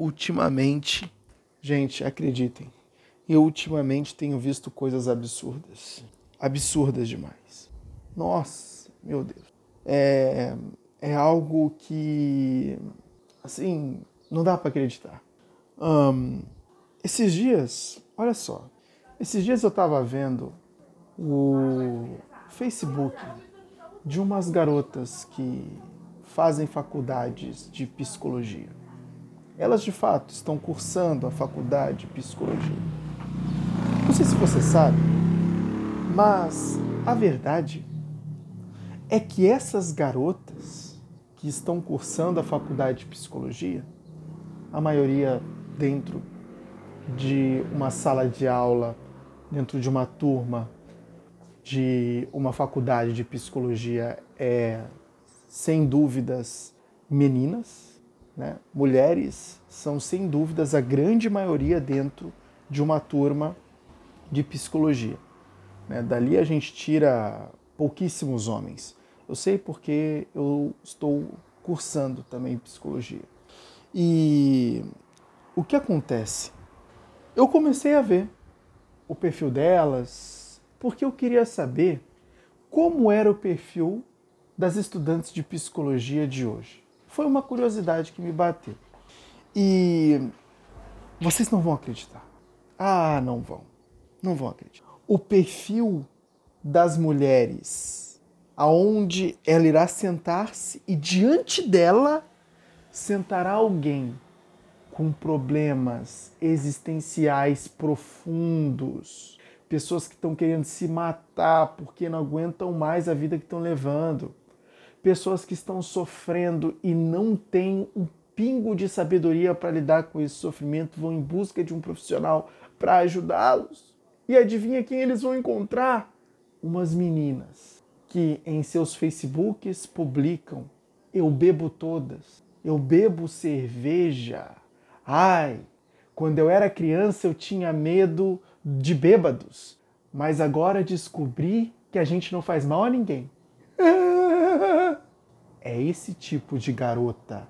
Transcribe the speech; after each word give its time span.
ultimamente, 0.00 1.12
gente, 1.60 2.02
acreditem, 2.02 2.72
eu 3.28 3.42
ultimamente 3.44 4.14
tenho 4.14 4.38
visto 4.38 4.70
coisas 4.70 5.06
absurdas. 5.06 6.02
Absurdas 6.40 7.06
demais. 7.06 7.70
Nossa, 8.16 8.90
meu 9.04 9.22
Deus. 9.22 9.46
É, 9.84 10.56
é 11.02 11.14
algo 11.14 11.74
que, 11.78 12.78
assim, 13.44 14.00
não 14.30 14.42
dá 14.42 14.56
para 14.56 14.70
acreditar. 14.70 15.22
Um, 15.78 16.40
esses 17.04 17.32
dias, 17.32 18.02
olha 18.16 18.34
só, 18.34 18.68
esses 19.20 19.44
dias 19.44 19.62
eu 19.62 19.68
estava 19.68 20.02
vendo 20.02 20.52
o 21.18 22.16
Facebook 22.48 23.16
de 24.04 24.18
umas 24.18 24.50
garotas 24.50 25.26
que 25.26 25.78
fazem 26.24 26.66
faculdades 26.66 27.70
de 27.70 27.86
psicologia. 27.86 28.79
Elas 29.60 29.82
de 29.82 29.92
fato 29.92 30.30
estão 30.30 30.56
cursando 30.56 31.26
a 31.26 31.30
faculdade 31.30 31.98
de 31.98 32.06
psicologia. 32.06 32.76
Não 34.06 34.14
sei 34.14 34.24
se 34.24 34.34
você 34.36 34.62
sabe, 34.62 34.96
mas 36.14 36.78
a 37.04 37.12
verdade 37.12 37.84
é 39.10 39.20
que 39.20 39.46
essas 39.46 39.92
garotas 39.92 40.98
que 41.36 41.46
estão 41.46 41.78
cursando 41.78 42.40
a 42.40 42.42
faculdade 42.42 43.00
de 43.00 43.06
psicologia, 43.06 43.84
a 44.72 44.80
maioria 44.80 45.42
dentro 45.76 46.22
de 47.14 47.62
uma 47.70 47.90
sala 47.90 48.26
de 48.26 48.48
aula, 48.48 48.96
dentro 49.50 49.78
de 49.78 49.90
uma 49.90 50.06
turma 50.06 50.70
de 51.62 52.26
uma 52.32 52.54
faculdade 52.54 53.12
de 53.12 53.24
psicologia 53.24 54.18
é, 54.38 54.84
sem 55.46 55.84
dúvidas, 55.84 56.74
meninas. 57.10 58.00
Né? 58.36 58.56
Mulheres 58.72 59.59
são, 59.70 60.00
sem 60.00 60.26
dúvidas, 60.26 60.74
a 60.74 60.80
grande 60.80 61.30
maioria 61.30 61.80
dentro 61.80 62.32
de 62.68 62.82
uma 62.82 62.98
turma 62.98 63.56
de 64.30 64.42
psicologia. 64.42 65.16
Né? 65.88 66.02
Dali 66.02 66.36
a 66.36 66.42
gente 66.42 66.74
tira 66.74 67.48
pouquíssimos 67.78 68.48
homens. 68.48 68.96
Eu 69.28 69.36
sei 69.36 69.56
porque 69.56 70.26
eu 70.34 70.74
estou 70.82 71.24
cursando 71.62 72.24
também 72.24 72.58
psicologia. 72.58 73.22
E 73.94 74.84
o 75.54 75.62
que 75.62 75.76
acontece? 75.76 76.50
Eu 77.36 77.46
comecei 77.46 77.94
a 77.94 78.02
ver 78.02 78.28
o 79.06 79.14
perfil 79.14 79.52
delas 79.52 80.60
porque 80.80 81.04
eu 81.04 81.12
queria 81.12 81.46
saber 81.46 82.04
como 82.68 83.10
era 83.10 83.30
o 83.30 83.34
perfil 83.36 84.04
das 84.58 84.74
estudantes 84.74 85.32
de 85.32 85.44
psicologia 85.44 86.26
de 86.26 86.44
hoje. 86.44 86.82
Foi 87.06 87.24
uma 87.24 87.40
curiosidade 87.40 88.10
que 88.10 88.20
me 88.20 88.32
bateu. 88.32 88.74
E 89.54 90.20
vocês 91.20 91.50
não 91.50 91.60
vão 91.60 91.72
acreditar. 91.74 92.24
Ah, 92.78 93.20
não 93.22 93.40
vão. 93.40 93.62
Não 94.22 94.34
vão 94.34 94.48
acreditar. 94.48 94.88
O 95.06 95.18
perfil 95.18 96.06
das 96.62 96.96
mulheres, 96.96 98.20
aonde 98.56 99.36
ela 99.46 99.66
irá 99.66 99.86
sentar-se 99.86 100.82
e 100.86 100.94
diante 100.94 101.66
dela 101.66 102.24
sentará 102.90 103.52
alguém 103.52 104.18
com 104.90 105.12
problemas 105.12 106.32
existenciais 106.40 107.66
profundos, 107.66 109.38
pessoas 109.68 110.06
que 110.06 110.14
estão 110.14 110.34
querendo 110.34 110.64
se 110.64 110.86
matar 110.86 111.68
porque 111.68 112.08
não 112.08 112.18
aguentam 112.18 112.72
mais 112.72 113.08
a 113.08 113.14
vida 113.14 113.38
que 113.38 113.44
estão 113.44 113.60
levando, 113.60 114.34
pessoas 115.02 115.44
que 115.44 115.54
estão 115.54 115.80
sofrendo 115.80 116.76
e 116.82 116.92
não 116.92 117.34
têm 117.34 117.88
um 117.96 118.06
pingo 118.40 118.74
de 118.74 118.88
sabedoria 118.88 119.54
para 119.54 119.70
lidar 119.70 120.04
com 120.04 120.18
esse 120.18 120.36
sofrimento, 120.36 120.98
vão 120.98 121.12
em 121.12 121.20
busca 121.20 121.62
de 121.62 121.74
um 121.74 121.80
profissional 121.80 122.50
para 122.78 122.96
ajudá-los. 123.00 123.94
E 124.26 124.34
adivinha 124.34 124.82
quem 124.82 125.02
eles 125.02 125.20
vão 125.20 125.36
encontrar? 125.36 126.10
Umas 126.62 126.94
meninas 126.94 127.84
que 128.08 128.40
em 128.46 128.62
seus 128.62 128.94
Facebooks 128.94 129.84
publicam: 129.84 130.64
Eu 131.12 131.28
bebo 131.28 131.68
todas, 131.68 132.42
eu 132.64 132.78
bebo 132.78 133.28
cerveja. 133.28 134.52
Ai, 135.06 135.60
quando 136.14 136.38
eu 136.38 136.48
era 136.48 136.70
criança 136.70 137.26
eu 137.26 137.34
tinha 137.34 137.74
medo 137.74 138.40
de 138.64 138.94
bêbados, 138.94 139.78
mas 140.10 140.40
agora 140.40 140.82
descobri 140.82 141.74
que 141.92 141.98
a 141.98 142.04
gente 142.04 142.32
não 142.32 142.40
faz 142.40 142.64
mal 142.64 142.84
a 142.84 142.90
ninguém. 142.90 143.30
É 145.62 145.78
esse 145.78 146.14
tipo 146.14 146.58
de 146.58 146.72
garota, 146.72 147.46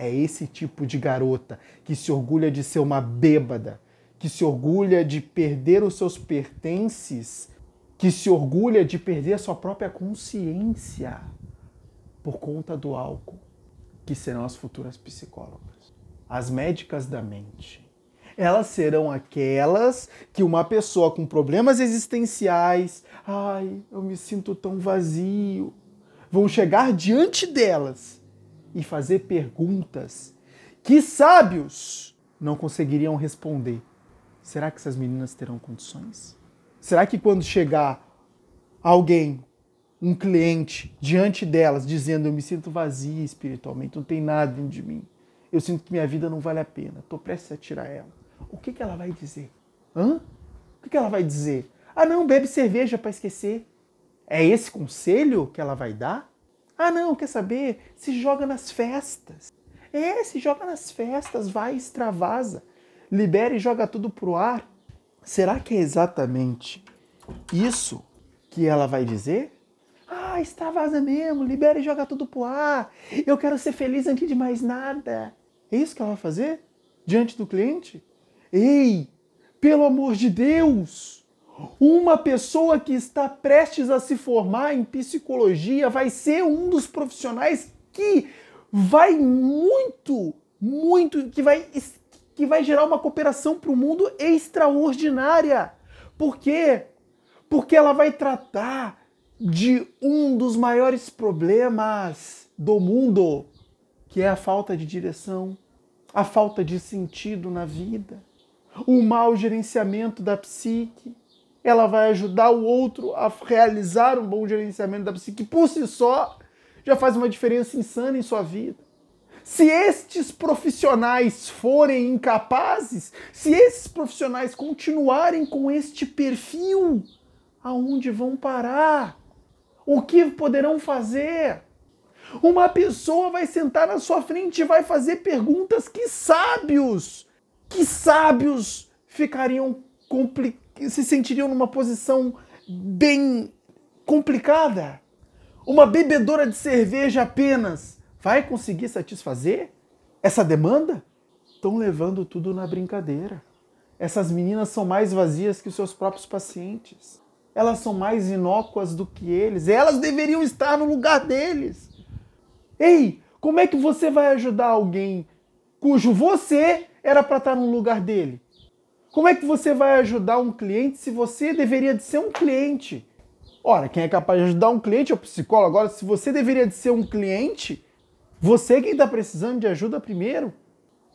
é 0.00 0.12
esse 0.12 0.46
tipo 0.46 0.86
de 0.86 0.98
garota 0.98 1.60
que 1.84 1.94
se 1.94 2.10
orgulha 2.10 2.50
de 2.50 2.64
ser 2.64 2.78
uma 2.78 3.02
bêbada, 3.02 3.78
que 4.18 4.30
se 4.30 4.42
orgulha 4.42 5.04
de 5.04 5.20
perder 5.20 5.82
os 5.82 5.94
seus 5.94 6.16
pertences, 6.16 7.50
que 7.98 8.10
se 8.10 8.30
orgulha 8.30 8.82
de 8.82 8.98
perder 8.98 9.34
a 9.34 9.38
sua 9.38 9.54
própria 9.54 9.90
consciência 9.90 11.20
por 12.22 12.38
conta 12.38 12.78
do 12.78 12.94
álcool, 12.94 13.38
que 14.06 14.14
serão 14.14 14.42
as 14.42 14.56
futuras 14.56 14.96
psicólogas, 14.96 15.92
as 16.26 16.48
médicas 16.48 17.04
da 17.04 17.20
mente. 17.20 17.86
Elas 18.38 18.68
serão 18.68 19.10
aquelas 19.10 20.08
que 20.32 20.42
uma 20.42 20.64
pessoa 20.64 21.10
com 21.10 21.26
problemas 21.26 21.78
existenciais, 21.78 23.04
ai, 23.26 23.82
eu 23.92 24.00
me 24.00 24.16
sinto 24.16 24.54
tão 24.54 24.78
vazio, 24.78 25.74
vão 26.30 26.48
chegar 26.48 26.90
diante 26.94 27.46
delas 27.46 28.19
e 28.74 28.82
fazer 28.82 29.20
perguntas 29.20 30.34
que 30.82 31.02
sábios 31.02 32.16
não 32.40 32.56
conseguiriam 32.56 33.16
responder. 33.16 33.82
Será 34.42 34.70
que 34.70 34.78
essas 34.78 34.96
meninas 34.96 35.34
terão 35.34 35.58
condições? 35.58 36.38
Será 36.80 37.06
que 37.06 37.18
quando 37.18 37.42
chegar 37.42 38.06
alguém, 38.82 39.44
um 40.00 40.14
cliente, 40.14 40.96
diante 40.98 41.44
delas, 41.44 41.86
dizendo 41.86 42.26
eu 42.26 42.32
me 42.32 42.40
sinto 42.40 42.70
vazia 42.70 43.22
espiritualmente, 43.22 43.96
não 43.96 44.02
tem 44.02 44.20
nada 44.20 44.52
dentro 44.52 44.70
de 44.70 44.82
mim, 44.82 45.02
eu 45.52 45.60
sinto 45.60 45.84
que 45.84 45.92
minha 45.92 46.06
vida 46.06 46.30
não 46.30 46.40
vale 46.40 46.60
a 46.60 46.64
pena, 46.64 47.00
estou 47.00 47.18
prestes 47.18 47.52
a 47.52 47.56
tirar 47.56 47.86
ela, 47.86 48.08
o 48.48 48.56
que, 48.56 48.72
que 48.72 48.82
ela 48.82 48.96
vai 48.96 49.12
dizer? 49.12 49.50
Hã? 49.94 50.16
O 50.16 50.82
que, 50.82 50.90
que 50.90 50.96
ela 50.96 51.10
vai 51.10 51.22
dizer? 51.22 51.70
Ah, 51.94 52.06
não, 52.06 52.26
bebe 52.26 52.46
cerveja 52.46 52.96
para 52.96 53.10
esquecer. 53.10 53.66
É 54.26 54.44
esse 54.44 54.70
conselho 54.70 55.48
que 55.48 55.60
ela 55.60 55.74
vai 55.74 55.92
dar? 55.92 56.29
Ah, 56.82 56.90
não, 56.90 57.14
quer 57.14 57.26
saber? 57.26 57.92
Se 57.94 58.18
joga 58.18 58.46
nas 58.46 58.70
festas. 58.70 59.52
É, 59.92 60.24
se 60.24 60.38
joga 60.38 60.64
nas 60.64 60.90
festas, 60.90 61.46
vai, 61.46 61.74
extravasa, 61.74 62.64
libera 63.12 63.54
e 63.54 63.58
joga 63.58 63.86
tudo 63.86 64.08
pro 64.08 64.34
ar. 64.34 64.66
Será 65.22 65.60
que 65.60 65.74
é 65.74 65.78
exatamente 65.78 66.82
isso 67.52 68.02
que 68.48 68.64
ela 68.66 68.86
vai 68.86 69.04
dizer? 69.04 69.52
Ah, 70.08 70.40
extravasa 70.40 71.02
mesmo, 71.02 71.44
libera 71.44 71.78
e 71.78 71.82
joga 71.82 72.06
tudo 72.06 72.26
pro 72.26 72.44
ar. 72.44 72.90
Eu 73.26 73.36
quero 73.36 73.58
ser 73.58 73.72
feliz 73.72 74.06
antes 74.06 74.26
de 74.26 74.34
mais 74.34 74.62
nada. 74.62 75.34
É 75.70 75.76
isso 75.76 75.94
que 75.94 76.00
ela 76.00 76.12
vai 76.12 76.20
fazer? 76.20 76.64
Diante 77.04 77.36
do 77.36 77.46
cliente? 77.46 78.02
Ei, 78.50 79.06
pelo 79.60 79.84
amor 79.84 80.14
de 80.14 80.30
Deus! 80.30 81.19
Uma 81.78 82.16
pessoa 82.16 82.78
que 82.78 82.92
está 82.92 83.28
prestes 83.28 83.90
a 83.90 83.98
se 83.98 84.16
formar 84.16 84.74
em 84.74 84.84
psicologia 84.84 85.88
vai 85.88 86.10
ser 86.10 86.44
um 86.44 86.68
dos 86.68 86.86
profissionais 86.86 87.72
que 87.92 88.28
vai 88.72 89.16
muito, 89.16 90.34
muito, 90.60 91.28
que 91.30 91.42
vai, 91.42 91.66
que 92.34 92.46
vai 92.46 92.62
gerar 92.62 92.84
uma 92.84 92.98
cooperação 92.98 93.58
para 93.58 93.70
o 93.70 93.76
mundo 93.76 94.10
extraordinária. 94.18 95.72
Por 96.16 96.36
quê? 96.36 96.86
Porque 97.48 97.76
ela 97.76 97.92
vai 97.92 98.12
tratar 98.12 99.00
de 99.40 99.86
um 100.00 100.36
dos 100.36 100.56
maiores 100.56 101.08
problemas 101.08 102.48
do 102.56 102.78
mundo, 102.78 103.46
que 104.08 104.20
é 104.20 104.28
a 104.28 104.36
falta 104.36 104.76
de 104.76 104.84
direção, 104.84 105.56
a 106.12 106.24
falta 106.24 106.62
de 106.62 106.78
sentido 106.78 107.50
na 107.50 107.64
vida, 107.64 108.22
o 108.86 109.02
mau 109.02 109.34
gerenciamento 109.34 110.22
da 110.22 110.36
psique 110.36 111.16
ela 111.62 111.86
vai 111.86 112.10
ajudar 112.10 112.50
o 112.50 112.64
outro 112.64 113.14
a 113.14 113.30
realizar 113.44 114.18
um 114.18 114.26
bom 114.26 114.46
gerenciamento 114.46 115.04
da 115.04 115.12
psique, 115.12 115.44
por 115.44 115.68
si 115.68 115.86
só 115.86 116.38
já 116.84 116.96
faz 116.96 117.16
uma 117.16 117.28
diferença 117.28 117.76
insana 117.76 118.18
em 118.18 118.22
sua 118.22 118.42
vida. 118.42 118.78
Se 119.42 119.66
estes 119.66 120.30
profissionais 120.30 121.48
forem 121.48 122.10
incapazes, 122.10 123.12
se 123.32 123.50
esses 123.50 123.86
profissionais 123.86 124.54
continuarem 124.54 125.44
com 125.46 125.70
este 125.70 126.06
perfil, 126.06 127.02
aonde 127.62 128.10
vão 128.10 128.36
parar? 128.36 129.18
O 129.84 130.02
que 130.02 130.30
poderão 130.30 130.78
fazer? 130.78 131.62
Uma 132.42 132.68
pessoa 132.68 133.30
vai 133.30 133.46
sentar 133.46 133.88
na 133.88 133.98
sua 133.98 134.22
frente 134.22 134.60
e 134.60 134.64
vai 134.64 134.82
fazer 134.82 135.16
perguntas 135.16 135.88
que 135.88 136.06
sábios, 136.06 137.26
que 137.68 137.84
sábios 137.84 138.90
ficariam 139.06 139.82
se 140.88 141.04
sentiriam 141.04 141.48
numa 141.48 141.68
posição 141.68 142.34
bem 142.68 143.52
complicada. 144.04 145.00
Uma 145.66 145.86
bebedora 145.86 146.46
de 146.46 146.56
cerveja 146.56 147.22
apenas 147.22 147.98
vai 148.20 148.46
conseguir 148.46 148.88
satisfazer 148.88 149.70
essa 150.22 150.44
demanda? 150.44 151.04
estão 151.60 151.76
levando 151.76 152.24
tudo 152.24 152.54
na 152.54 152.66
brincadeira. 152.66 153.42
Essas 153.98 154.32
meninas 154.32 154.70
são 154.70 154.86
mais 154.86 155.12
vazias 155.12 155.60
que 155.60 155.68
os 155.68 155.74
seus 155.74 155.92
próprios 155.92 156.24
pacientes. 156.24 157.20
Elas 157.54 157.80
são 157.80 157.92
mais 157.92 158.30
inócuas 158.30 158.94
do 158.94 159.04
que 159.04 159.30
eles. 159.30 159.68
Elas 159.68 159.98
deveriam 159.98 160.42
estar 160.42 160.78
no 160.78 160.86
lugar 160.86 161.26
deles. 161.26 161.90
Ei, 162.78 163.20
como 163.40 163.60
é 163.60 163.66
que 163.66 163.76
você 163.76 164.10
vai 164.10 164.28
ajudar 164.28 164.68
alguém 164.68 165.28
cujo 165.78 166.14
você 166.14 166.86
era 167.02 167.22
para 167.22 167.36
estar 167.36 167.54
no 167.54 167.70
lugar 167.70 168.00
dele? 168.00 168.40
Como 169.12 169.26
é 169.26 169.34
que 169.34 169.44
você 169.44 169.74
vai 169.74 169.98
ajudar 170.00 170.38
um 170.38 170.52
cliente 170.52 170.98
se 170.98 171.10
você 171.10 171.52
deveria 171.52 171.94
de 171.94 172.02
ser 172.02 172.18
um 172.18 172.30
cliente? 172.30 173.06
Ora, 173.62 173.88
quem 173.88 174.04
é 174.04 174.08
capaz 174.08 174.40
de 174.40 174.46
ajudar 174.46 174.70
um 174.70 174.78
cliente 174.78 175.10
é 175.10 175.14
o 175.14 175.18
psicólogo. 175.18 175.76
Agora, 175.76 175.88
se 175.88 176.04
você 176.04 176.32
deveria 176.32 176.66
de 176.66 176.74
ser 176.74 176.90
um 176.90 177.04
cliente, 177.04 177.84
você 178.40 178.74
é 178.74 178.80
quem 178.80 178.92
está 178.92 179.06
precisando 179.06 179.60
de 179.60 179.66
ajuda 179.66 180.00
primeiro. 180.00 180.52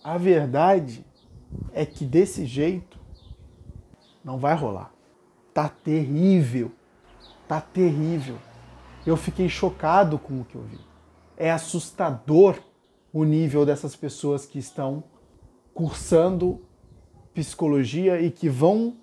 A 0.04 0.18
verdade 0.18 1.06
é 1.74 1.86
que 1.86 2.06
desse 2.06 2.46
jeito 2.46 3.00
não 4.24 4.38
vai 4.38 4.56
rolar. 4.56 4.94
Tá 5.54 5.70
terrível. 5.70 6.72
Tá 7.48 7.62
terrível. 7.62 8.38
Eu 9.06 9.16
fiquei 9.16 9.48
chocado 9.48 10.20
com 10.20 10.42
o 10.42 10.46
que 10.46 10.56
eu 10.56 10.64
vi. 10.64 10.80
É 11.38 11.50
assustador 11.50 12.60
o 13.14 13.24
nível 13.24 13.66
dessas 13.66 13.96
pessoas 13.96 14.46
que 14.46 14.60
estão 14.60 15.04
cursando 15.74 16.62
psicologia 17.36 18.20
e 18.22 18.32
que 18.32 18.48
vão 18.48 18.96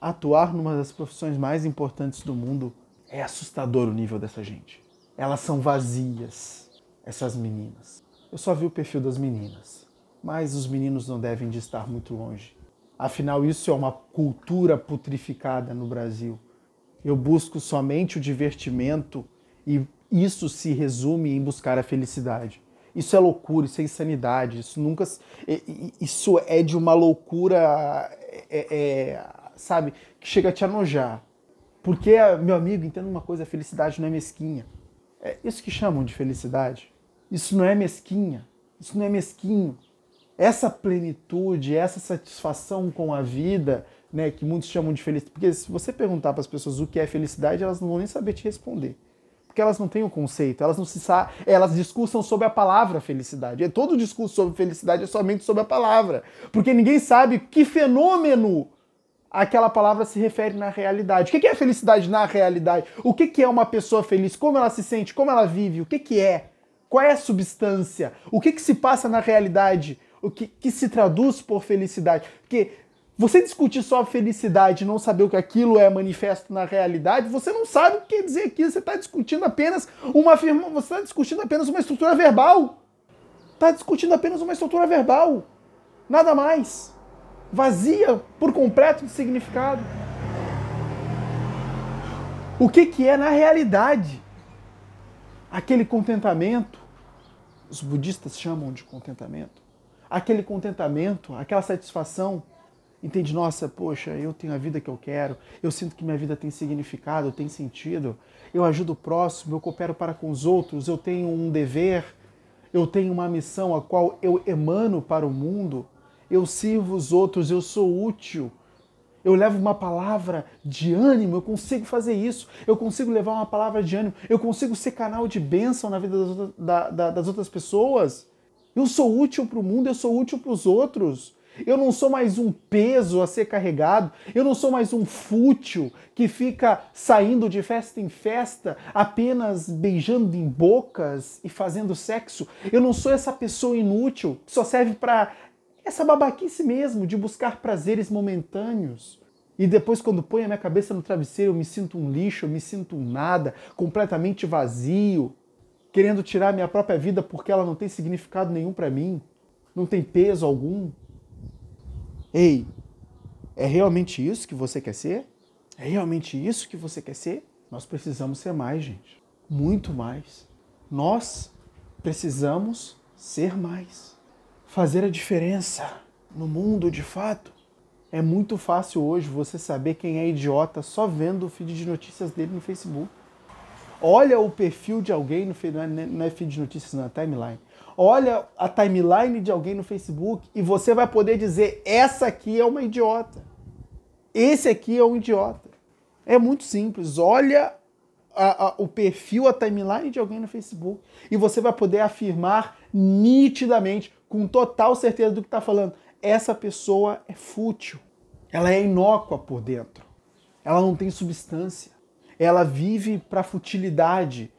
atuar 0.00 0.52
numa 0.52 0.76
das 0.76 0.90
profissões 0.90 1.38
mais 1.38 1.64
importantes 1.64 2.22
do 2.22 2.34
mundo. 2.34 2.72
É 3.08 3.22
assustador 3.22 3.88
o 3.88 3.94
nível 3.94 4.18
dessa 4.18 4.42
gente. 4.42 4.82
Elas 5.16 5.40
são 5.40 5.60
vazias, 5.60 6.68
essas 7.04 7.36
meninas. 7.36 8.02
Eu 8.30 8.38
só 8.38 8.54
vi 8.54 8.66
o 8.66 8.70
perfil 8.70 9.00
das 9.00 9.16
meninas, 9.16 9.86
mas 10.22 10.54
os 10.54 10.66
meninos 10.66 11.08
não 11.08 11.18
devem 11.18 11.48
de 11.48 11.58
estar 11.58 11.88
muito 11.88 12.14
longe. 12.14 12.56
Afinal, 12.98 13.44
isso 13.44 13.70
é 13.70 13.74
uma 13.74 13.92
cultura 13.92 14.76
putrificada 14.76 15.72
no 15.72 15.86
Brasil. 15.86 16.38
Eu 17.04 17.16
busco 17.16 17.58
somente 17.58 18.18
o 18.18 18.20
divertimento 18.20 19.24
e 19.66 19.86
isso 20.10 20.48
se 20.48 20.72
resume 20.72 21.30
em 21.30 21.42
buscar 21.42 21.78
a 21.78 21.82
felicidade. 21.82 22.60
Isso 22.94 23.14
é 23.14 23.18
loucura, 23.18 23.66
isso 23.66 23.80
é 23.80 23.84
insanidade, 23.84 24.60
isso 24.60 24.80
nunca. 24.80 25.04
Isso 26.00 26.40
é 26.46 26.62
de 26.62 26.76
uma 26.76 26.92
loucura, 26.94 27.58
é, 28.50 28.66
é, 28.70 29.26
sabe, 29.56 29.92
que 30.18 30.26
chega 30.26 30.48
a 30.48 30.52
te 30.52 30.64
anojar. 30.64 31.22
Porque, 31.82 32.16
meu 32.42 32.54
amigo, 32.54 32.84
entenda 32.84 33.08
uma 33.08 33.20
coisa: 33.20 33.44
a 33.44 33.46
felicidade 33.46 34.00
não 34.00 34.08
é 34.08 34.10
mesquinha. 34.10 34.66
É 35.20 35.36
isso 35.44 35.62
que 35.62 35.70
chamam 35.70 36.04
de 36.04 36.14
felicidade. 36.14 36.92
Isso 37.30 37.56
não 37.56 37.64
é 37.64 37.74
mesquinha. 37.74 38.46
Isso 38.80 38.98
não 38.98 39.04
é 39.04 39.08
mesquinho. 39.08 39.78
Essa 40.36 40.70
plenitude, 40.70 41.76
essa 41.76 42.00
satisfação 42.00 42.90
com 42.90 43.12
a 43.12 43.20
vida, 43.20 43.86
né, 44.10 44.30
que 44.30 44.44
muitos 44.44 44.70
chamam 44.70 44.92
de 44.92 45.02
felicidade. 45.02 45.32
Porque 45.32 45.52
se 45.52 45.70
você 45.70 45.92
perguntar 45.92 46.32
para 46.32 46.40
as 46.40 46.46
pessoas 46.46 46.80
o 46.80 46.86
que 46.86 46.98
é 46.98 47.06
felicidade, 47.06 47.62
elas 47.62 47.80
não 47.80 47.88
vão 47.88 47.98
nem 47.98 48.06
saber 48.06 48.32
te 48.32 48.44
responder 48.44 48.96
porque 49.50 49.60
elas 49.60 49.80
não 49.80 49.88
têm 49.88 50.04
o 50.04 50.08
conceito, 50.08 50.62
elas 50.62 50.78
não 50.78 50.84
se 50.84 51.00
sabem, 51.00 51.34
elas 51.44 51.74
discursam 51.74 52.22
sobre 52.22 52.46
a 52.46 52.50
palavra 52.50 53.00
felicidade. 53.00 53.68
Todo 53.70 53.96
discurso 53.96 54.36
sobre 54.36 54.56
felicidade 54.56 55.02
é 55.02 55.06
somente 55.08 55.42
sobre 55.42 55.62
a 55.62 55.64
palavra, 55.64 56.22
porque 56.52 56.72
ninguém 56.72 57.00
sabe 57.00 57.40
que 57.40 57.64
fenômeno 57.64 58.68
aquela 59.28 59.68
palavra 59.68 60.04
se 60.04 60.20
refere 60.20 60.56
na 60.56 60.68
realidade. 60.68 61.36
O 61.36 61.40
que 61.40 61.46
é 61.48 61.54
felicidade 61.56 62.08
na 62.08 62.24
realidade? 62.26 62.86
O 63.02 63.12
que 63.12 63.42
é 63.42 63.48
uma 63.48 63.66
pessoa 63.66 64.04
feliz? 64.04 64.36
Como 64.36 64.56
ela 64.56 64.70
se 64.70 64.84
sente? 64.84 65.12
Como 65.12 65.32
ela 65.32 65.46
vive? 65.46 65.80
O 65.80 65.86
que 65.86 66.20
é? 66.20 66.50
Qual 66.88 67.04
é 67.04 67.10
a 67.10 67.16
substância? 67.16 68.12
O 68.30 68.40
que, 68.40 68.52
que 68.52 68.62
se 68.62 68.76
passa 68.76 69.08
na 69.08 69.18
realidade? 69.18 69.98
O 70.22 70.30
que, 70.30 70.46
que 70.46 70.70
se 70.70 70.88
traduz 70.88 71.42
por 71.42 71.64
felicidade? 71.64 72.28
Porque 72.42 72.70
você 73.20 73.42
discutir 73.42 73.82
só 73.82 74.00
a 74.00 74.06
felicidade 74.06 74.82
e 74.82 74.86
não 74.86 74.98
saber 74.98 75.24
o 75.24 75.28
que 75.28 75.36
aquilo 75.36 75.78
é 75.78 75.90
manifesto 75.90 76.54
na 76.54 76.64
realidade, 76.64 77.28
você 77.28 77.52
não 77.52 77.66
sabe 77.66 77.98
o 77.98 78.00
que 78.00 78.16
quer 78.16 78.22
dizer 78.22 78.44
aquilo. 78.44 78.70
Você 78.70 78.78
está 78.78 78.96
discutindo 78.96 79.44
apenas 79.44 79.86
uma 80.14 80.32
afirma, 80.32 80.70
você 80.70 80.94
está 80.94 81.02
discutindo 81.02 81.42
apenas 81.42 81.68
uma 81.68 81.80
estrutura 81.80 82.14
verbal. 82.14 82.78
Está 83.52 83.72
discutindo 83.72 84.14
apenas 84.14 84.40
uma 84.40 84.54
estrutura 84.54 84.86
verbal. 84.86 85.44
Nada 86.08 86.34
mais. 86.34 86.94
Vazia 87.52 88.22
por 88.38 88.54
completo 88.54 89.04
de 89.04 89.10
significado. 89.10 89.82
O 92.58 92.70
que, 92.70 92.86
que 92.86 93.06
é 93.06 93.18
na 93.18 93.28
realidade? 93.28 94.18
Aquele 95.52 95.84
contentamento, 95.84 96.78
os 97.68 97.82
budistas 97.82 98.40
chamam 98.40 98.72
de 98.72 98.82
contentamento. 98.82 99.60
Aquele 100.08 100.42
contentamento, 100.42 101.34
aquela 101.34 101.60
satisfação 101.60 102.42
entende, 103.02 103.32
nossa, 103.32 103.68
poxa, 103.68 104.10
eu 104.10 104.32
tenho 104.32 104.52
a 104.52 104.58
vida 104.58 104.80
que 104.80 104.88
eu 104.88 104.98
quero, 105.00 105.36
eu 105.62 105.70
sinto 105.70 105.96
que 105.96 106.04
minha 106.04 106.16
vida 106.16 106.36
tem 106.36 106.50
significado, 106.50 107.32
tem 107.32 107.48
sentido, 107.48 108.16
eu 108.52 108.64
ajudo 108.64 108.92
o 108.92 108.96
próximo, 108.96 109.56
eu 109.56 109.60
coopero 109.60 109.94
para 109.94 110.14
com 110.14 110.30
os 110.30 110.44
outros, 110.44 110.88
eu 110.88 110.98
tenho 110.98 111.28
um 111.28 111.50
dever, 111.50 112.04
eu 112.72 112.86
tenho 112.86 113.12
uma 113.12 113.28
missão 113.28 113.74
a 113.74 113.82
qual 113.82 114.18
eu 114.22 114.42
emano 114.46 115.00
para 115.00 115.26
o 115.26 115.30
mundo, 115.30 115.86
eu 116.30 116.46
sirvo 116.46 116.94
os 116.94 117.12
outros, 117.12 117.50
eu 117.50 117.60
sou 117.60 118.04
útil. 118.04 118.50
Eu 119.22 119.34
levo 119.34 119.58
uma 119.58 119.74
palavra 119.74 120.46
de 120.64 120.94
ânimo, 120.94 121.36
eu 121.36 121.42
consigo 121.42 121.84
fazer 121.84 122.14
isso, 122.14 122.48
eu 122.66 122.74
consigo 122.74 123.10
levar 123.10 123.32
uma 123.32 123.44
palavra 123.44 123.82
de 123.82 123.94
ânimo, 123.94 124.14
eu 124.28 124.38
consigo 124.38 124.74
ser 124.74 124.92
canal 124.92 125.28
de 125.28 125.38
bênção 125.38 125.90
na 125.90 125.98
vida 125.98 126.16
das, 126.56 127.28
outras 127.28 127.48
pessoas. 127.48 128.26
Eu 128.74 128.86
sou 128.86 129.20
útil 129.20 129.46
para 129.46 129.58
o 129.58 129.62
mundo, 129.62 129.88
eu 129.88 129.94
sou 129.94 130.18
útil 130.18 130.38
para 130.38 130.52
os 130.52 130.64
outros. 130.64 131.34
Eu 131.66 131.76
não 131.76 131.92
sou 131.92 132.10
mais 132.10 132.38
um 132.38 132.52
peso 132.52 133.22
a 133.22 133.26
ser 133.26 133.46
carregado. 133.46 134.12
Eu 134.34 134.44
não 134.44 134.54
sou 134.54 134.70
mais 134.70 134.92
um 134.92 135.04
fútil 135.04 135.92
que 136.14 136.28
fica 136.28 136.82
saindo 136.92 137.48
de 137.48 137.62
festa 137.62 138.00
em 138.00 138.08
festa 138.08 138.76
apenas 138.92 139.68
beijando 139.68 140.36
em 140.36 140.48
bocas 140.48 141.40
e 141.42 141.48
fazendo 141.48 141.94
sexo. 141.94 142.46
Eu 142.72 142.80
não 142.80 142.92
sou 142.92 143.12
essa 143.12 143.32
pessoa 143.32 143.76
inútil 143.76 144.38
que 144.44 144.52
só 144.52 144.64
serve 144.64 144.94
para 144.94 145.32
essa 145.84 146.04
babaquice 146.04 146.62
mesmo 146.62 147.06
de 147.06 147.16
buscar 147.16 147.60
prazeres 147.60 148.10
momentâneos. 148.10 149.20
E 149.58 149.66
depois, 149.66 150.00
quando 150.00 150.22
ponho 150.22 150.44
a 150.46 150.48
minha 150.48 150.58
cabeça 150.58 150.94
no 150.94 151.02
travesseiro, 151.02 151.52
eu 151.52 151.54
me 151.54 151.66
sinto 151.66 151.98
um 151.98 152.10
lixo, 152.10 152.46
eu 152.46 152.48
me 152.48 152.60
sinto 152.60 152.96
um 152.96 153.04
nada, 153.04 153.54
completamente 153.76 154.46
vazio, 154.46 155.34
querendo 155.92 156.22
tirar 156.22 156.52
minha 156.52 156.68
própria 156.68 156.98
vida 156.98 157.22
porque 157.22 157.52
ela 157.52 157.64
não 157.64 157.74
tem 157.74 157.88
significado 157.88 158.50
nenhum 158.52 158.72
para 158.72 158.88
mim, 158.88 159.20
não 159.74 159.84
tem 159.84 160.02
peso 160.02 160.46
algum. 160.46 160.90
Ei, 162.32 162.66
é 163.56 163.66
realmente 163.66 164.26
isso 164.26 164.46
que 164.46 164.54
você 164.54 164.80
quer 164.80 164.94
ser? 164.94 165.26
É 165.76 165.88
realmente 165.88 166.36
isso 166.36 166.68
que 166.68 166.76
você 166.76 167.02
quer 167.02 167.14
ser? 167.14 167.44
Nós 167.70 167.84
precisamos 167.84 168.38
ser 168.38 168.52
mais, 168.52 168.84
gente. 168.84 169.20
Muito 169.48 169.92
mais. 169.92 170.48
Nós 170.90 171.50
precisamos 172.02 172.96
ser 173.16 173.56
mais. 173.56 174.16
Fazer 174.66 175.04
a 175.04 175.10
diferença 175.10 176.00
no 176.34 176.46
mundo 176.46 176.90
de 176.90 177.02
fato. 177.02 177.52
É 178.12 178.22
muito 178.22 178.56
fácil 178.56 179.02
hoje 179.02 179.28
você 179.28 179.58
saber 179.58 179.94
quem 179.94 180.18
é 180.18 180.28
idiota 180.28 180.82
só 180.82 181.06
vendo 181.06 181.46
o 181.46 181.48
feed 181.48 181.74
de 181.74 181.86
notícias 181.86 182.30
dele 182.30 182.52
no 182.52 182.60
Facebook. 182.60 183.08
Olha 184.02 184.38
o 184.38 184.50
perfil 184.50 185.02
de 185.02 185.12
alguém 185.12 185.44
no 185.46 185.54
feed, 185.54 185.76
não 185.76 186.24
é 186.24 186.30
feed 186.30 186.52
de 186.52 186.60
notícias, 186.60 186.94
não 186.94 187.04
é 187.04 187.08
timeline 187.08 187.58
olha 188.02 188.48
a 188.56 188.66
timeline 188.66 189.42
de 189.42 189.50
alguém 189.50 189.74
no 189.74 189.82
Facebook 189.82 190.48
e 190.54 190.62
você 190.62 190.94
vai 190.94 191.06
poder 191.06 191.36
dizer: 191.36 191.82
essa 191.84 192.26
aqui 192.26 192.58
é 192.58 192.64
uma 192.64 192.82
idiota. 192.82 193.44
Esse 194.32 194.70
aqui 194.70 194.96
é 194.96 195.04
um 195.04 195.16
idiota. 195.16 195.68
É 196.24 196.38
muito 196.38 196.64
simples. 196.64 197.18
Olha 197.18 197.74
a, 198.34 198.68
a, 198.68 198.74
o 198.78 198.88
perfil, 198.88 199.46
a 199.46 199.52
timeline 199.52 200.10
de 200.10 200.18
alguém 200.18 200.40
no 200.40 200.48
Facebook 200.48 201.02
e 201.30 201.36
você 201.36 201.60
vai 201.60 201.74
poder 201.74 202.00
afirmar 202.00 202.78
nitidamente, 202.92 204.12
com 204.30 204.46
total 204.46 204.96
certeza 204.96 205.34
do 205.34 205.42
que 205.42 205.48
está 205.48 205.60
falando: 205.60 205.92
essa 206.22 206.54
pessoa 206.54 207.20
é 207.28 207.34
fútil. 207.34 208.00
Ela 208.50 208.72
é 208.72 208.82
inócua 208.82 209.38
por 209.38 209.60
dentro. 209.60 210.04
Ela 210.64 210.80
não 210.80 210.96
tem 210.96 211.10
substância. 211.10 211.92
Ela 212.40 212.64
vive 212.64 213.18
para 213.18 213.42
futilidade 213.42 214.50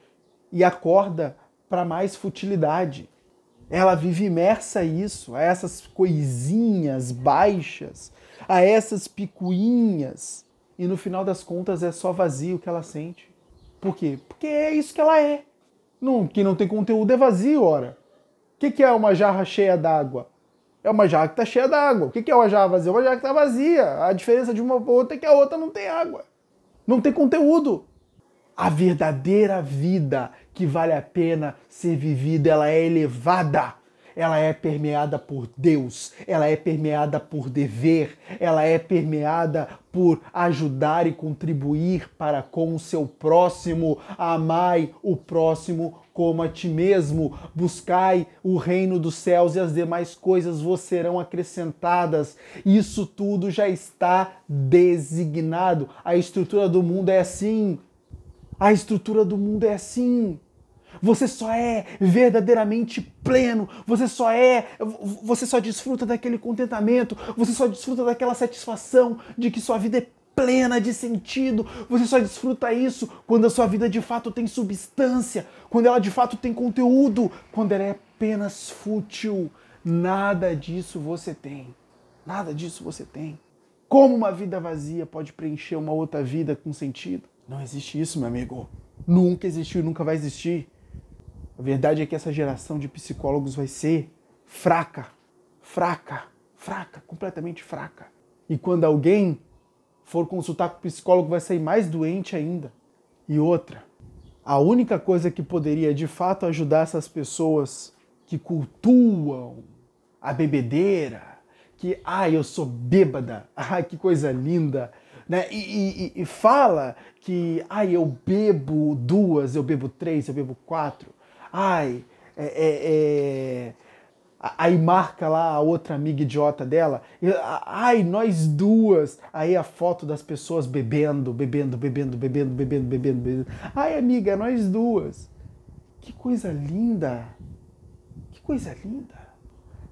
e 0.51 0.63
acorda 0.63 1.35
para 1.67 1.83
mais 1.83 2.15
futilidade. 2.15 3.09
Ela 3.71 3.95
vive 3.95 4.25
imersa 4.25 4.81
a 4.81 4.83
isso, 4.83 5.33
a 5.33 5.41
essas 5.41 5.87
coisinhas 5.87 7.11
baixas, 7.11 8.13
a 8.47 8.61
essas 8.61 9.07
picuinhas. 9.07 10.45
E 10.77 10.85
no 10.85 10.95
final 10.95 11.25
das 11.25 11.43
contas 11.43 11.81
é 11.81 11.91
só 11.91 12.11
vazio 12.11 12.59
que 12.59 12.69
ela 12.69 12.83
sente. 12.83 13.27
Por 13.79 13.95
quê? 13.95 14.19
Porque 14.27 14.45
é 14.45 14.71
isso 14.75 14.93
que 14.93 15.01
ela 15.01 15.19
é. 15.19 15.43
Não, 15.99 16.27
que 16.27 16.43
não 16.43 16.53
tem 16.53 16.67
conteúdo 16.67 17.11
é 17.11 17.17
vazio, 17.17 17.63
ora. 17.63 17.97
O 18.57 18.59
que, 18.59 18.69
que 18.69 18.83
é 18.83 18.91
uma 18.91 19.15
jarra 19.15 19.43
cheia 19.43 19.75
d'água? 19.75 20.29
É 20.83 20.91
uma 20.91 21.07
jarra 21.07 21.29
que 21.29 21.33
está 21.33 21.45
cheia 21.45 21.67
d'água. 21.67 22.07
O 22.07 22.11
que, 22.11 22.21
que 22.21 22.29
é 22.29 22.35
uma 22.35 22.47
jarra 22.47 22.67
vazia? 22.67 22.91
Uma 22.91 23.01
jarra 23.01 23.15
que 23.15 23.25
está 23.25 23.33
vazia. 23.33 24.05
A 24.05 24.13
diferença 24.13 24.53
de 24.53 24.61
uma 24.61 24.79
para 24.79 24.91
outra 24.91 25.17
é 25.17 25.19
que 25.19 25.25
a 25.25 25.33
outra 25.33 25.57
não 25.57 25.71
tem 25.71 25.87
água. 25.87 26.25
Não 26.85 26.99
tem 27.01 27.11
conteúdo. 27.11 27.85
A 28.55 28.69
verdadeira 28.69 29.61
vida 29.61 30.31
que 30.53 30.65
vale 30.65 30.93
a 30.93 31.01
pena 31.01 31.55
ser 31.69 31.95
vivida, 31.95 32.49
ela 32.51 32.69
é 32.69 32.85
elevada. 32.85 33.75
ela 34.15 34.37
é 34.37 34.53
permeada 34.53 35.17
por 35.17 35.49
Deus, 35.55 36.13
ela 36.27 36.47
é 36.47 36.55
permeada 36.55 37.19
por 37.19 37.49
dever, 37.49 38.17
ela 38.39 38.63
é 38.63 38.77
permeada 38.77 39.69
por 39.91 40.21
ajudar 40.33 41.07
e 41.07 41.13
contribuir 41.13 42.09
para 42.17 42.41
com 42.41 42.75
o 42.75 42.79
seu 42.79 43.05
próximo. 43.05 43.97
Amai 44.17 44.93
o 45.01 45.15
próximo 45.15 46.00
como 46.13 46.41
a 46.41 46.49
ti 46.49 46.67
mesmo. 46.67 47.37
Buscai 47.53 48.27
o 48.43 48.57
reino 48.57 48.99
dos 48.99 49.15
céus 49.15 49.55
e 49.55 49.59
as 49.59 49.73
demais 49.73 50.15
coisas 50.15 50.61
vos 50.61 50.81
serão 50.81 51.19
acrescentadas. 51.19 52.37
Isso 52.65 53.05
tudo 53.05 53.49
já 53.49 53.67
está 53.67 54.33
designado. 54.47 55.89
A 56.03 56.15
estrutura 56.15 56.67
do 56.67 56.83
mundo 56.83 57.09
é 57.09 57.19
assim. 57.19 57.79
A 58.59 58.71
estrutura 58.71 59.25
do 59.25 59.37
mundo 59.37 59.63
é 59.63 59.73
assim. 59.73 60.39
Você 61.01 61.27
só 61.27 61.51
é 61.51 61.85
verdadeiramente 61.99 63.01
pleno, 63.23 63.69
você 63.87 64.07
só 64.07 64.31
é, 64.31 64.67
você 65.23 65.45
só 65.45 65.59
desfruta 65.59 66.05
daquele 66.05 66.37
contentamento, 66.37 67.17
você 67.37 67.53
só 67.53 67.65
desfruta 67.67 68.03
daquela 68.03 68.33
satisfação 68.33 69.17
de 69.37 69.49
que 69.49 69.61
sua 69.61 69.77
vida 69.77 69.99
é 69.99 70.07
plena 70.35 70.79
de 70.79 70.93
sentido. 70.93 71.65
Você 71.89 72.05
só 72.05 72.19
desfruta 72.19 72.73
isso 72.73 73.07
quando 73.27 73.45
a 73.45 73.49
sua 73.49 73.67
vida 73.67 73.89
de 73.89 74.01
fato 74.01 74.31
tem 74.31 74.47
substância, 74.47 75.47
quando 75.69 75.85
ela 75.85 75.99
de 75.99 76.11
fato 76.11 76.37
tem 76.37 76.53
conteúdo, 76.53 77.31
quando 77.51 77.71
ela 77.71 77.83
é 77.83 77.91
apenas 77.91 78.69
fútil. 78.69 79.51
Nada 79.83 80.55
disso 80.55 80.99
você 80.99 81.33
tem. 81.33 81.75
Nada 82.25 82.53
disso 82.53 82.83
você 82.83 83.03
tem. 83.03 83.39
Como 83.89 84.15
uma 84.15 84.31
vida 84.31 84.59
vazia 84.59 85.05
pode 85.05 85.33
preencher 85.33 85.75
uma 85.75 85.91
outra 85.91 86.23
vida 86.23 86.55
com 86.55 86.71
sentido? 86.71 87.23
Não 87.47 87.61
existe 87.61 87.99
isso, 87.99 88.19
meu 88.19 88.27
amigo. 88.27 88.69
Nunca 89.05 89.47
existiu 89.47 89.83
nunca 89.83 90.03
vai 90.03 90.15
existir. 90.15 90.69
A 91.57 91.61
verdade 91.61 92.01
é 92.01 92.05
que 92.05 92.15
essa 92.15 92.31
geração 92.31 92.79
de 92.79 92.87
psicólogos 92.87 93.55
vai 93.55 93.67
ser 93.67 94.09
fraca, 94.45 95.07
fraca, 95.61 96.23
fraca, 96.55 97.03
completamente 97.05 97.63
fraca. 97.63 98.07
E 98.47 98.57
quando 98.57 98.83
alguém 98.83 99.39
for 100.11 100.27
consultar 100.27 100.69
com 100.69 100.77
o 100.77 100.81
psicólogo, 100.81 101.29
vai 101.29 101.39
sair 101.39 101.57
mais 101.57 101.87
doente 101.87 102.35
ainda. 102.35 102.69
E 103.29 103.39
outra, 103.39 103.81
a 104.43 104.59
única 104.59 104.99
coisa 104.99 105.31
que 105.31 105.41
poderia 105.41 105.93
de 105.93 106.05
fato 106.05 106.45
ajudar 106.45 106.81
essas 106.81 107.07
pessoas 107.07 107.93
que 108.25 108.37
cultuam 108.37 109.63
a 110.21 110.33
bebedeira, 110.33 111.23
que, 111.77 111.97
ah, 112.03 112.29
eu 112.29 112.43
sou 112.43 112.65
bêbada, 112.65 113.49
ah, 113.55 113.81
que 113.81 113.95
coisa 113.95 114.33
linda, 114.33 114.91
né? 115.29 115.47
E, 115.49 116.11
e, 116.17 116.21
e 116.21 116.25
fala 116.25 116.97
que, 117.21 117.63
ah, 117.69 117.85
eu 117.85 118.05
bebo 118.05 118.93
duas, 118.95 119.55
eu 119.55 119.63
bebo 119.63 119.87
três, 119.87 120.27
eu 120.27 120.33
bebo 120.33 120.57
quatro 120.65 121.09
ai, 121.51 122.03
é, 122.37 122.45
é, 122.45 122.79
é, 122.83 123.73
aí 124.57 124.77
marca 124.77 125.27
lá 125.27 125.51
a 125.51 125.59
outra 125.59 125.95
amiga 125.95 126.23
idiota 126.23 126.65
dela, 126.65 127.01
ai, 127.65 128.03
nós 128.03 128.47
duas, 128.47 129.19
aí 129.31 129.55
a 129.55 129.63
foto 129.63 130.05
das 130.05 130.21
pessoas 130.21 130.65
bebendo, 130.65 131.31
bebendo, 131.31 131.77
bebendo, 131.77 132.17
bebendo, 132.17 132.51
bebendo, 132.53 132.85
bebendo, 132.85 133.19
bebendo. 133.19 133.47
Ai, 133.75 133.97
amiga, 133.97 134.35
nós 134.35 134.67
duas. 134.67 135.29
Que 135.99 136.11
coisa 136.11 136.51
linda! 136.51 137.25
Que 138.31 138.41
coisa 138.41 138.75
linda! 138.83 139.19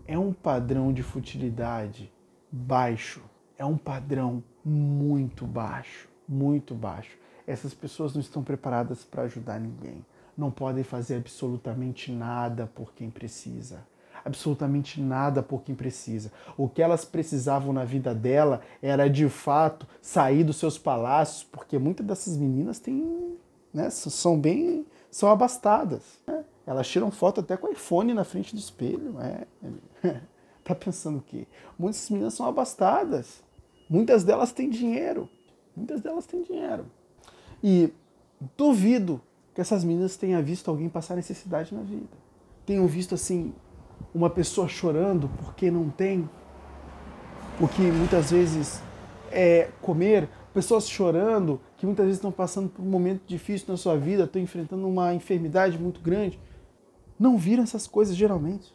É 0.07 0.17
um 0.17 0.33
padrão 0.33 0.91
de 0.91 1.03
futilidade 1.03 2.11
baixo, 2.51 3.21
é 3.57 3.63
um 3.63 3.77
padrão 3.77 4.43
muito 4.65 5.45
baixo, 5.45 6.09
muito 6.27 6.73
baixo. 6.73 7.15
Essas 7.45 7.73
pessoas 7.73 8.13
não 8.13 8.21
estão 8.21 8.43
preparadas 8.43 9.03
para 9.03 9.23
ajudar 9.23 9.59
ninguém 9.59 10.03
não 10.39 10.49
podem 10.49 10.83
fazer 10.83 11.17
absolutamente 11.17 12.11
nada 12.11 12.65
por 12.65 12.93
quem 12.93 13.09
precisa. 13.09 13.85
Absolutamente 14.23 15.01
nada 15.01 15.41
por 15.41 15.61
quem 15.63 15.75
precisa. 15.75 16.31
O 16.57 16.67
que 16.67 16.81
elas 16.81 17.05
precisavam 17.05 17.73
na 17.73 17.85
vida 17.85 18.13
dela 18.13 18.61
era 18.81 19.09
de 19.09 19.27
fato 19.29 19.87
sair 20.01 20.43
dos 20.43 20.57
seus 20.57 20.77
palácios, 20.77 21.43
porque 21.43 21.77
muitas 21.77 22.05
dessas 22.05 22.37
meninas 22.37 22.79
têm, 22.79 23.37
né, 23.73 23.89
são 23.89 24.39
bem, 24.39 24.85
são 25.09 25.29
abastadas. 25.29 26.19
Né? 26.27 26.43
Elas 26.65 26.87
tiram 26.87 27.09
foto 27.09 27.41
até 27.41 27.57
com 27.57 27.69
iPhone 27.69 28.13
na 28.13 28.23
frente 28.23 28.53
do 28.53 28.59
espelho. 28.59 29.15
É. 29.19 29.47
tá 30.63 30.75
pensando 30.75 31.17
o 31.17 31.21
quê? 31.21 31.47
Muitas 31.77 32.09
meninas 32.09 32.33
são 32.33 32.45
abastadas. 32.45 33.41
Muitas 33.89 34.23
delas 34.23 34.51
têm 34.51 34.69
dinheiro. 34.69 35.27
Muitas 35.75 36.01
delas 36.01 36.25
têm 36.25 36.43
dinheiro. 36.43 36.85
E 37.63 37.91
duvido 38.55 39.19
que 39.53 39.61
essas 39.61 39.83
meninas 39.83 40.15
tenham 40.15 40.41
visto 40.43 40.69
alguém 40.69 40.87
passar 40.87 41.15
necessidade 41.15 41.73
na 41.73 41.81
vida. 41.81 42.07
Tenham 42.65 42.85
visto 42.85 43.15
assim 43.15 43.53
uma 44.13 44.29
pessoa 44.29 44.67
chorando 44.67 45.29
porque 45.39 45.69
não 45.69 45.89
tem 45.89 46.29
o 47.59 47.67
que 47.67 47.81
muitas 47.81 48.31
vezes 48.31 48.81
é 49.31 49.69
comer, 49.81 50.29
pessoas 50.53 50.89
chorando 50.89 51.59
que 51.77 51.85
muitas 51.85 52.05
vezes 52.05 52.17
estão 52.17 52.31
passando 52.31 52.69
por 52.69 52.81
um 52.81 52.89
momento 52.89 53.21
difícil 53.27 53.67
na 53.69 53.77
sua 53.77 53.97
vida, 53.97 54.23
estão 54.23 54.41
enfrentando 54.41 54.87
uma 54.87 55.13
enfermidade 55.13 55.77
muito 55.77 56.01
grande. 56.01 56.39
Não 57.19 57.37
viram 57.37 57.63
essas 57.63 57.85
coisas 57.85 58.15
geralmente. 58.15 58.73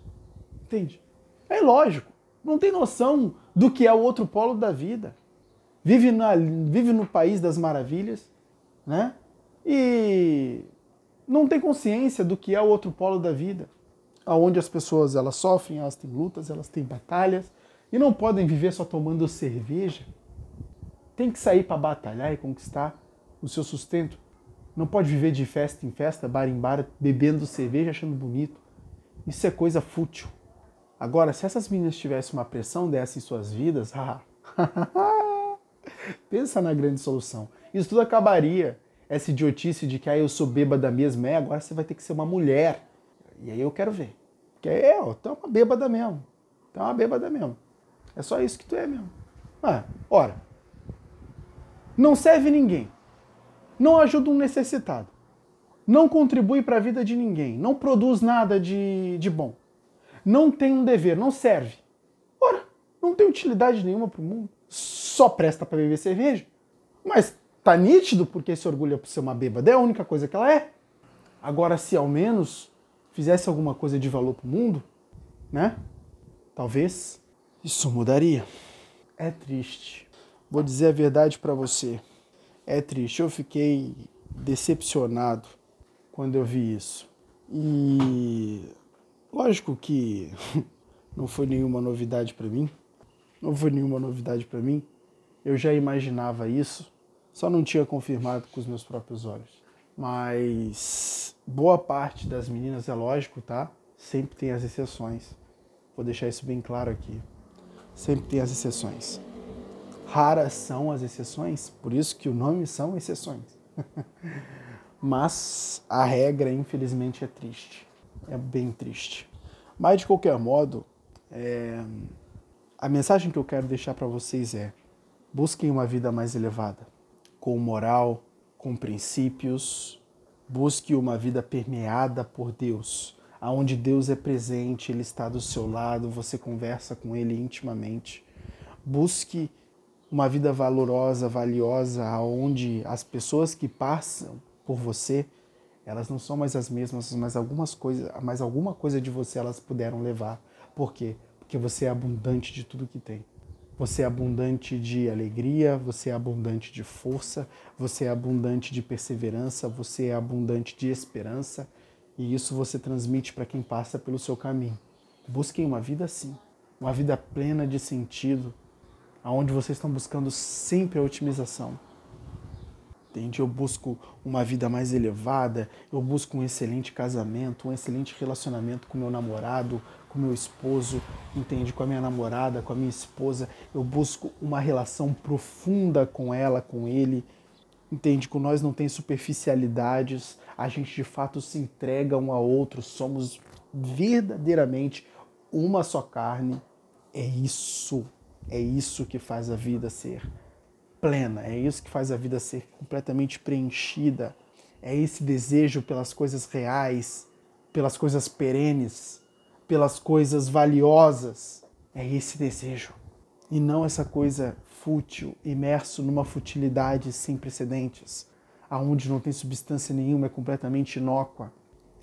Entende? 0.62 1.00
É 1.48 1.60
lógico, 1.60 2.12
não 2.44 2.58
tem 2.58 2.72
noção 2.72 3.34
do 3.54 3.70
que 3.70 3.86
é 3.86 3.92
o 3.92 3.98
outro 3.98 4.26
polo 4.26 4.54
da 4.54 4.70
vida. 4.70 5.16
Vive, 5.82 6.10
na, 6.10 6.34
vive 6.36 6.92
no 6.92 7.06
país 7.06 7.40
das 7.40 7.58
maravilhas, 7.58 8.30
né? 8.86 9.14
E 9.66 10.62
não 11.26 11.46
tem 11.46 11.60
consciência 11.60 12.24
do 12.24 12.36
que 12.36 12.54
é 12.54 12.60
o 12.60 12.66
outro 12.66 12.90
polo 12.90 13.18
da 13.18 13.32
vida, 13.32 13.68
aonde 14.26 14.58
as 14.58 14.68
pessoas 14.68 15.16
elas 15.16 15.36
sofrem, 15.36 15.78
elas 15.78 15.96
têm 15.96 16.10
lutas, 16.10 16.50
elas 16.50 16.68
têm 16.68 16.84
batalhas 16.84 17.50
e 17.92 17.98
não 17.98 18.12
podem 18.12 18.46
viver 18.46 18.72
só 18.72 18.84
tomando 18.84 19.26
cerveja. 19.28 20.04
Tem 21.16 21.30
que 21.30 21.38
sair 21.38 21.64
para 21.64 21.76
batalhar 21.76 22.32
e 22.32 22.36
conquistar 22.36 23.00
o 23.40 23.48
seu 23.48 23.62
sustento. 23.62 24.18
Não 24.76 24.86
pode 24.86 25.08
viver 25.08 25.30
de 25.30 25.46
festa 25.46 25.86
em 25.86 25.90
festa, 25.92 26.26
bar 26.26 26.48
em 26.48 26.58
bar, 26.58 26.86
bebendo 26.98 27.46
cerveja, 27.46 27.90
achando 27.90 28.14
bonito. 28.14 28.60
Isso 29.26 29.46
é 29.46 29.50
coisa 29.50 29.80
fútil. 29.80 30.26
Agora, 30.98 31.32
se 31.32 31.46
essas 31.46 31.68
meninas 31.68 31.96
tivessem 31.96 32.32
uma 32.32 32.44
pressão 32.44 32.90
dessa 32.90 33.18
em 33.18 33.20
suas 33.20 33.52
vidas, 33.52 33.92
pensa 36.28 36.60
na 36.60 36.74
grande 36.74 37.00
solução. 37.00 37.48
Isso 37.72 37.88
tudo 37.88 38.00
acabaria 38.00 38.78
essa 39.08 39.30
idiotice 39.30 39.86
de 39.86 39.98
que 39.98 40.08
ah, 40.08 40.16
eu 40.16 40.28
sou 40.28 40.46
bêbada 40.46 40.90
mesmo, 40.90 41.26
é, 41.26 41.36
agora 41.36 41.60
você 41.60 41.74
vai 41.74 41.84
ter 41.84 41.94
que 41.94 42.02
ser 42.02 42.12
uma 42.12 42.26
mulher. 42.26 42.88
E 43.42 43.50
aí 43.50 43.60
eu 43.60 43.70
quero 43.70 43.90
ver. 43.90 44.16
Porque 44.54 44.68
é, 44.68 45.00
ó, 45.00 45.14
tu 45.14 45.28
é 45.28 45.32
uma 45.32 45.48
bêbada 45.48 45.88
mesmo. 45.88 46.24
Tu 46.72 46.80
é 46.80 46.82
uma 46.82 46.94
bêbada 46.94 47.28
mesmo. 47.30 47.56
É 48.16 48.22
só 48.22 48.40
isso 48.40 48.58
que 48.58 48.64
tu 48.64 48.76
é 48.76 48.86
mesmo. 48.86 49.10
Ah, 49.62 49.84
ora. 50.08 50.36
Não 51.96 52.14
serve 52.14 52.50
ninguém. 52.50 52.90
Não 53.78 53.98
ajuda 53.98 54.30
um 54.30 54.36
necessitado. 54.36 55.08
Não 55.86 56.08
contribui 56.08 56.62
para 56.62 56.76
a 56.76 56.80
vida 56.80 57.04
de 57.04 57.14
ninguém. 57.16 57.58
Não 57.58 57.74
produz 57.74 58.20
nada 58.22 58.58
de, 58.58 59.18
de 59.18 59.30
bom. 59.30 59.54
Não 60.24 60.50
tem 60.50 60.72
um 60.72 60.84
dever, 60.84 61.16
não 61.16 61.30
serve. 61.30 61.76
Ora, 62.40 62.64
não 63.02 63.14
tem 63.14 63.28
utilidade 63.28 63.84
nenhuma 63.84 64.08
para 64.08 64.20
o 64.20 64.24
mundo. 64.24 64.48
Só 64.68 65.28
presta 65.28 65.66
para 65.66 65.76
beber 65.76 65.98
cerveja. 65.98 66.46
Mas 67.04 67.36
Tá 67.64 67.78
nítido 67.78 68.26
porque 68.26 68.54
se 68.54 68.68
orgulha 68.68 68.98
por 68.98 69.08
ser 69.08 69.20
uma 69.20 69.34
bêbada, 69.34 69.70
é 69.70 69.72
a 69.72 69.78
única 69.78 70.04
coisa 70.04 70.28
que 70.28 70.36
ela 70.36 70.52
é. 70.52 70.70
Agora, 71.42 71.78
se 71.78 71.96
ao 71.96 72.06
menos 72.06 72.70
fizesse 73.14 73.48
alguma 73.48 73.74
coisa 73.74 73.98
de 73.98 74.08
valor 74.10 74.34
pro 74.34 74.46
mundo, 74.46 74.82
né? 75.50 75.78
Talvez 76.54 77.18
isso 77.64 77.90
mudaria. 77.90 78.44
É 79.16 79.30
triste. 79.30 80.06
Vou 80.50 80.62
dizer 80.62 80.88
a 80.88 80.92
verdade 80.92 81.38
para 81.38 81.54
você. 81.54 81.98
É 82.66 82.82
triste. 82.82 83.22
Eu 83.22 83.30
fiquei 83.30 83.96
decepcionado 84.28 85.48
quando 86.12 86.34
eu 86.34 86.44
vi 86.44 86.74
isso. 86.74 87.08
E 87.50 88.68
lógico 89.32 89.74
que 89.74 90.30
não 91.16 91.26
foi 91.26 91.46
nenhuma 91.46 91.80
novidade 91.80 92.34
para 92.34 92.46
mim. 92.46 92.68
Não 93.40 93.56
foi 93.56 93.70
nenhuma 93.70 93.98
novidade 93.98 94.44
para 94.44 94.60
mim. 94.60 94.82
Eu 95.42 95.56
já 95.56 95.72
imaginava 95.72 96.46
isso 96.46 96.92
só 97.34 97.50
não 97.50 97.64
tinha 97.64 97.84
confirmado 97.84 98.46
com 98.52 98.60
os 98.60 98.66
meus 98.66 98.84
próprios 98.84 99.26
olhos. 99.26 99.63
Mas 99.96 101.36
boa 101.46 101.78
parte 101.78 102.26
das 102.26 102.48
meninas, 102.48 102.88
é 102.88 102.94
lógico, 102.94 103.40
tá? 103.40 103.70
Sempre 103.96 104.36
tem 104.36 104.50
as 104.50 104.64
exceções. 104.64 105.34
Vou 105.96 106.04
deixar 106.04 106.28
isso 106.28 106.44
bem 106.44 106.60
claro 106.60 106.90
aqui. 106.90 107.20
Sempre 107.94 108.26
tem 108.26 108.40
as 108.40 108.50
exceções. 108.50 109.20
Raras 110.06 110.52
são 110.52 110.90
as 110.90 111.02
exceções, 111.02 111.70
por 111.70 111.92
isso 111.92 112.16
que 112.16 112.28
o 112.28 112.34
nome 112.34 112.66
são 112.66 112.96
exceções. 112.96 113.58
Mas 115.00 115.82
a 115.88 116.04
regra, 116.04 116.52
infelizmente, 116.52 117.24
é 117.24 117.26
triste. 117.26 117.86
É 118.28 118.36
bem 118.36 118.72
triste. 118.72 119.28
Mas, 119.78 120.00
de 120.00 120.06
qualquer 120.06 120.38
modo, 120.38 120.84
é... 121.30 121.80
a 122.78 122.88
mensagem 122.88 123.30
que 123.30 123.38
eu 123.38 123.44
quero 123.44 123.66
deixar 123.66 123.94
para 123.94 124.06
vocês 124.06 124.54
é: 124.54 124.72
busquem 125.32 125.70
uma 125.70 125.86
vida 125.86 126.10
mais 126.10 126.34
elevada 126.34 126.86
com 127.38 127.58
moral, 127.58 128.22
com 128.64 128.74
princípios. 128.74 130.00
Busque 130.48 130.94
uma 130.94 131.18
vida 131.18 131.42
permeada 131.42 132.24
por 132.24 132.50
Deus. 132.50 133.14
aonde 133.38 133.76
Deus 133.76 134.08
é 134.08 134.16
presente, 134.16 134.90
Ele 134.90 135.02
está 135.02 135.28
do 135.28 135.38
seu 135.38 135.70
lado, 135.70 136.08
você 136.08 136.38
conversa 136.38 136.96
com 136.96 137.14
Ele 137.14 137.38
intimamente. 137.38 138.24
Busque 138.82 139.50
uma 140.10 140.26
vida 140.30 140.50
valorosa, 140.50 141.28
valiosa, 141.28 142.06
aonde 142.06 142.80
as 142.86 143.04
pessoas 143.04 143.54
que 143.54 143.68
passam 143.68 144.40
por 144.64 144.76
você, 144.76 145.26
elas 145.84 146.08
não 146.08 146.18
são 146.18 146.38
mais 146.38 146.56
as 146.56 146.70
mesmas, 146.70 147.12
mas 147.12 147.36
algumas 147.36 147.74
coisas, 147.74 148.10
mas 148.22 148.40
alguma 148.40 148.72
coisa 148.72 148.98
de 148.98 149.10
você 149.10 149.38
elas 149.38 149.60
puderam 149.60 150.00
levar. 150.00 150.42
Por 150.74 150.94
quê? 150.94 151.16
Porque 151.38 151.58
você 151.58 151.84
é 151.84 151.90
abundante 151.90 152.50
de 152.50 152.64
tudo 152.64 152.86
que 152.86 152.98
tem. 152.98 153.22
Você 153.76 154.02
é 154.02 154.04
abundante 154.04 154.78
de 154.78 155.10
alegria, 155.10 155.76
você 155.76 156.10
é 156.10 156.12
abundante 156.12 156.72
de 156.72 156.84
força, 156.84 157.48
você 157.76 158.04
é 158.04 158.08
abundante 158.08 158.72
de 158.72 158.80
perseverança, 158.80 159.68
você 159.68 160.06
é 160.06 160.14
abundante 160.14 160.76
de 160.76 160.88
esperança, 160.88 161.68
e 162.16 162.32
isso 162.32 162.54
você 162.54 162.78
transmite 162.78 163.32
para 163.32 163.44
quem 163.44 163.62
passa 163.62 163.98
pelo 163.98 164.16
seu 164.16 164.36
caminho. 164.36 164.78
Busquem 165.26 165.66
uma 165.66 165.80
vida 165.80 166.04
assim, 166.04 166.36
uma 166.80 166.92
vida 166.92 167.16
plena 167.16 167.66
de 167.66 167.80
sentido, 167.80 168.54
aonde 169.24 169.52
vocês 169.52 169.76
estão 169.76 169.90
buscando 169.90 170.30
sempre 170.30 171.00
a 171.00 171.02
otimização. 171.02 171.76
Entende? 173.14 173.38
Eu 173.38 173.46
busco 173.46 173.96
uma 174.24 174.42
vida 174.42 174.68
mais 174.68 174.92
elevada, 174.92 175.70
eu 175.92 176.02
busco 176.02 176.36
um 176.36 176.42
excelente 176.42 176.90
casamento, 176.90 177.68
um 177.68 177.72
excelente 177.72 178.12
relacionamento 178.18 178.88
com 178.88 178.98
meu 178.98 179.08
namorado, 179.08 179.80
com 180.08 180.18
meu 180.18 180.34
esposo, 180.34 181.00
entende? 181.36 181.72
Com 181.72 181.84
a 181.84 181.86
minha 181.86 182.00
namorada, 182.00 182.60
com 182.60 182.72
a 182.72 182.76
minha 182.76 182.90
esposa. 182.90 183.48
Eu 183.72 183.84
busco 183.84 184.32
uma 184.42 184.58
relação 184.58 185.12
profunda 185.12 186.04
com 186.04 186.34
ela, 186.34 186.60
com 186.60 186.88
ele. 186.88 187.24
Entende? 187.90 188.28
Com 188.28 188.40
nós 188.40 188.60
não 188.60 188.72
tem 188.72 188.88
superficialidades, 188.88 190.36
a 190.58 190.66
gente 190.66 190.92
de 190.92 191.04
fato 191.04 191.40
se 191.40 191.56
entrega 191.56 192.18
um 192.18 192.32
ao 192.32 192.44
outro, 192.44 192.82
somos 192.82 193.40
verdadeiramente 193.72 195.06
uma 195.52 195.84
só 195.84 196.02
carne. 196.02 196.60
É 197.12 197.24
isso 197.24 198.04
é 198.50 198.58
isso 198.58 199.06
que 199.06 199.18
faz 199.18 199.50
a 199.50 199.56
vida 199.56 199.88
ser 199.88 200.22
plena, 201.04 201.42
é 201.44 201.58
isso 201.58 201.82
que 201.82 201.90
faz 201.90 202.10
a 202.10 202.16
vida 202.16 202.40
ser 202.40 202.66
completamente 202.78 203.38
preenchida. 203.38 204.34
É 204.80 204.96
esse 204.96 205.22
desejo 205.22 205.82
pelas 205.82 206.14
coisas 206.14 206.46
reais, 206.46 207.26
pelas 207.74 207.98
coisas 207.98 208.26
perenes, 208.26 209.20
pelas 209.68 209.98
coisas 209.98 210.48
valiosas. 210.48 211.62
É 211.94 212.06
esse 212.06 212.38
desejo. 212.38 212.94
E 213.50 213.60
não 213.60 213.84
essa 213.84 214.02
coisa 214.02 214.56
fútil, 214.64 215.36
imerso 215.44 216.02
numa 216.02 216.24
futilidade 216.24 217.12
sem 217.12 217.36
precedentes, 217.36 218.26
aonde 218.70 219.06
não 219.10 219.20
tem 219.20 219.32
substância 219.32 219.94
nenhuma, 219.94 220.24
é 220.24 220.30
completamente 220.30 220.96
inócua, 220.96 221.52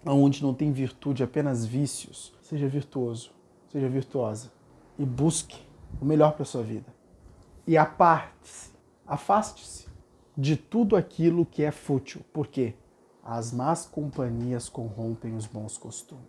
aonde 0.06 0.44
não 0.44 0.54
tem 0.54 0.72
virtude, 0.72 1.24
apenas 1.24 1.66
vícios. 1.66 2.32
Seja 2.44 2.68
virtuoso, 2.68 3.32
seja 3.72 3.90
virtuosa 3.90 4.52
e 5.00 5.04
busque 5.04 5.58
o 6.00 6.06
melhor 6.06 6.34
para 6.34 6.46
sua 6.46 6.62
vida. 6.62 6.94
E 7.66 7.76
aparte-se, 7.76 8.71
afaste-se 9.12 9.90
de 10.38 10.56
tudo 10.56 10.96
aquilo 10.96 11.46
que 11.46 11.64
é 11.64 11.72
fútil, 11.72 12.22
porque 12.32 12.74
as 13.22 13.52
más 13.52 13.86
companhias 13.86 14.70
corrompem 14.70 15.36
os 15.36 15.46
bons 15.46 15.78
costumes. 15.78 16.20